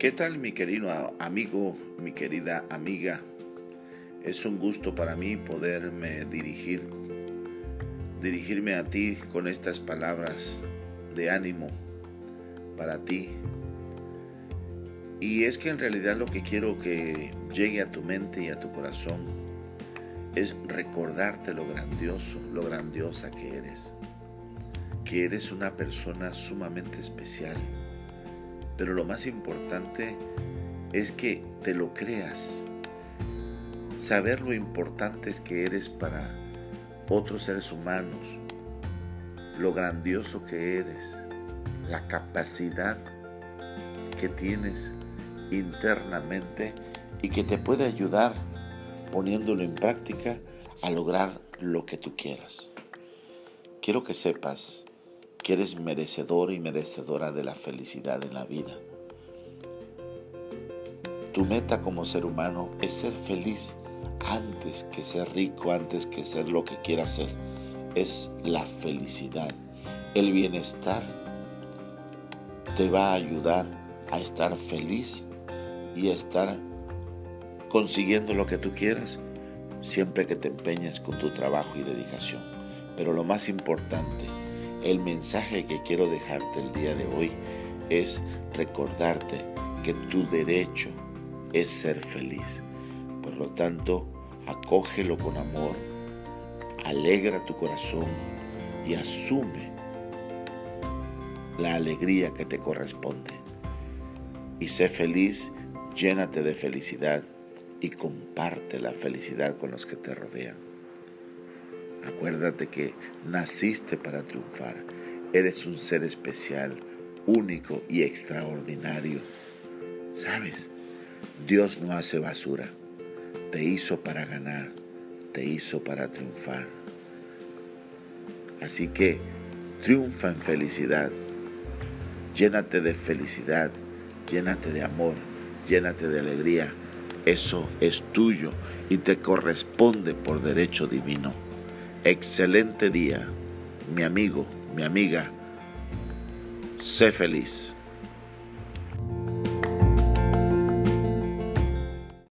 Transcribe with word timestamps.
¿Qué 0.00 0.12
tal 0.12 0.38
mi 0.38 0.52
querido 0.52 1.14
amigo, 1.18 1.76
mi 1.98 2.12
querida 2.12 2.64
amiga? 2.70 3.20
Es 4.24 4.46
un 4.46 4.58
gusto 4.58 4.94
para 4.94 5.14
mí 5.14 5.36
poderme 5.36 6.24
dirigir, 6.24 6.88
dirigirme 8.22 8.76
a 8.76 8.84
ti 8.84 9.18
con 9.30 9.46
estas 9.46 9.78
palabras 9.78 10.58
de 11.14 11.28
ánimo 11.28 11.66
para 12.78 13.04
ti. 13.04 13.28
Y 15.20 15.44
es 15.44 15.58
que 15.58 15.68
en 15.68 15.78
realidad 15.78 16.16
lo 16.16 16.24
que 16.24 16.42
quiero 16.42 16.78
que 16.78 17.32
llegue 17.52 17.82
a 17.82 17.90
tu 17.90 18.02
mente 18.02 18.42
y 18.42 18.48
a 18.48 18.58
tu 18.58 18.72
corazón 18.72 19.26
es 20.34 20.56
recordarte 20.66 21.52
lo 21.52 21.68
grandioso, 21.68 22.40
lo 22.54 22.62
grandiosa 22.62 23.30
que 23.30 23.54
eres. 23.54 23.92
Que 25.04 25.26
eres 25.26 25.52
una 25.52 25.76
persona 25.76 26.32
sumamente 26.32 26.98
especial 26.98 27.58
pero 28.80 28.94
lo 28.94 29.04
más 29.04 29.26
importante 29.26 30.16
es 30.94 31.12
que 31.12 31.44
te 31.62 31.74
lo 31.74 31.92
creas. 31.92 32.38
Saber 33.98 34.40
lo 34.40 34.54
importante 34.54 35.28
es 35.28 35.38
que 35.38 35.66
eres 35.66 35.90
para 35.90 36.34
otros 37.06 37.42
seres 37.42 37.72
humanos, 37.72 38.38
lo 39.58 39.74
grandioso 39.74 40.42
que 40.46 40.78
eres, 40.78 41.18
la 41.90 42.08
capacidad 42.08 42.96
que 44.18 44.30
tienes 44.30 44.94
internamente 45.50 46.72
y 47.20 47.28
que 47.28 47.44
te 47.44 47.58
puede 47.58 47.84
ayudar 47.84 48.32
poniéndolo 49.12 49.62
en 49.62 49.74
práctica 49.74 50.38
a 50.80 50.88
lograr 50.88 51.38
lo 51.60 51.84
que 51.84 51.98
tú 51.98 52.16
quieras. 52.16 52.70
Quiero 53.82 54.04
que 54.04 54.14
sepas 54.14 54.86
eres 55.52 55.78
merecedor 55.78 56.52
y 56.52 56.58
merecedora 56.58 57.32
de 57.32 57.44
la 57.44 57.54
felicidad 57.54 58.22
en 58.24 58.34
la 58.34 58.44
vida. 58.44 58.72
Tu 61.32 61.44
meta 61.44 61.80
como 61.80 62.04
ser 62.04 62.26
humano 62.26 62.70
es 62.80 62.94
ser 62.94 63.12
feliz 63.12 63.74
antes 64.26 64.84
que 64.92 65.02
ser 65.02 65.32
rico, 65.32 65.72
antes 65.72 66.06
que 66.06 66.24
ser 66.24 66.48
lo 66.48 66.64
que 66.64 66.76
quieras 66.82 67.16
ser. 67.16 67.30
Es 67.94 68.30
la 68.42 68.66
felicidad. 68.66 69.50
El 70.14 70.32
bienestar 70.32 71.02
te 72.76 72.88
va 72.88 73.10
a 73.10 73.14
ayudar 73.14 73.66
a 74.10 74.18
estar 74.18 74.56
feliz 74.56 75.24
y 75.94 76.08
a 76.08 76.14
estar 76.14 76.56
consiguiendo 77.68 78.34
lo 78.34 78.46
que 78.46 78.58
tú 78.58 78.72
quieras 78.74 79.18
siempre 79.82 80.26
que 80.26 80.36
te 80.36 80.48
empeñes 80.48 81.00
con 81.00 81.18
tu 81.18 81.30
trabajo 81.30 81.76
y 81.76 81.82
dedicación. 81.82 82.42
Pero 82.96 83.12
lo 83.12 83.24
más 83.24 83.48
importante, 83.48 84.26
el 84.82 84.98
mensaje 84.98 85.66
que 85.66 85.82
quiero 85.82 86.08
dejarte 86.08 86.60
el 86.60 86.72
día 86.72 86.94
de 86.94 87.06
hoy 87.06 87.30
es 87.90 88.20
recordarte 88.54 89.44
que 89.82 89.94
tu 90.10 90.26
derecho 90.28 90.90
es 91.52 91.70
ser 91.70 92.00
feliz. 92.00 92.62
Por 93.22 93.36
lo 93.36 93.48
tanto, 93.48 94.06
acógelo 94.46 95.18
con 95.18 95.36
amor, 95.36 95.76
alegra 96.84 97.44
tu 97.44 97.56
corazón 97.56 98.06
y 98.86 98.94
asume 98.94 99.70
la 101.58 101.74
alegría 101.74 102.32
que 102.32 102.46
te 102.46 102.58
corresponde. 102.58 103.34
Y 104.58 104.68
sé 104.68 104.88
feliz, 104.88 105.50
llénate 105.94 106.42
de 106.42 106.54
felicidad 106.54 107.22
y 107.80 107.90
comparte 107.90 108.78
la 108.78 108.92
felicidad 108.92 109.56
con 109.58 109.70
los 109.70 109.86
que 109.86 109.96
te 109.96 110.14
rodean. 110.14 110.69
Acuérdate 112.06 112.66
que 112.68 112.94
naciste 113.26 113.96
para 113.96 114.22
triunfar. 114.22 114.76
Eres 115.32 115.66
un 115.66 115.78
ser 115.78 116.02
especial, 116.04 116.74
único 117.26 117.82
y 117.88 118.02
extraordinario. 118.02 119.20
¿Sabes? 120.14 120.70
Dios 121.46 121.80
no 121.80 121.92
hace 121.92 122.18
basura. 122.18 122.68
Te 123.52 123.62
hizo 123.62 124.00
para 124.00 124.24
ganar. 124.24 124.70
Te 125.32 125.44
hizo 125.44 125.82
para 125.84 126.10
triunfar. 126.10 126.66
Así 128.60 128.88
que 128.88 129.18
triunfa 129.82 130.28
en 130.28 130.40
felicidad. 130.40 131.10
Llénate 132.34 132.80
de 132.80 132.94
felicidad. 132.94 133.70
Llénate 134.30 134.72
de 134.72 134.82
amor. 134.82 135.14
Llénate 135.68 136.08
de 136.08 136.20
alegría. 136.20 136.72
Eso 137.26 137.68
es 137.80 138.02
tuyo 138.12 138.50
y 138.88 138.98
te 138.98 139.18
corresponde 139.18 140.14
por 140.14 140.42
derecho 140.42 140.86
divino. 140.86 141.49
Excelente 142.04 142.88
día, 142.88 143.28
mi 143.94 144.02
amigo, 144.04 144.46
mi 144.74 144.82
amiga. 144.82 145.30
Sé 146.82 147.12
feliz. 147.12 147.74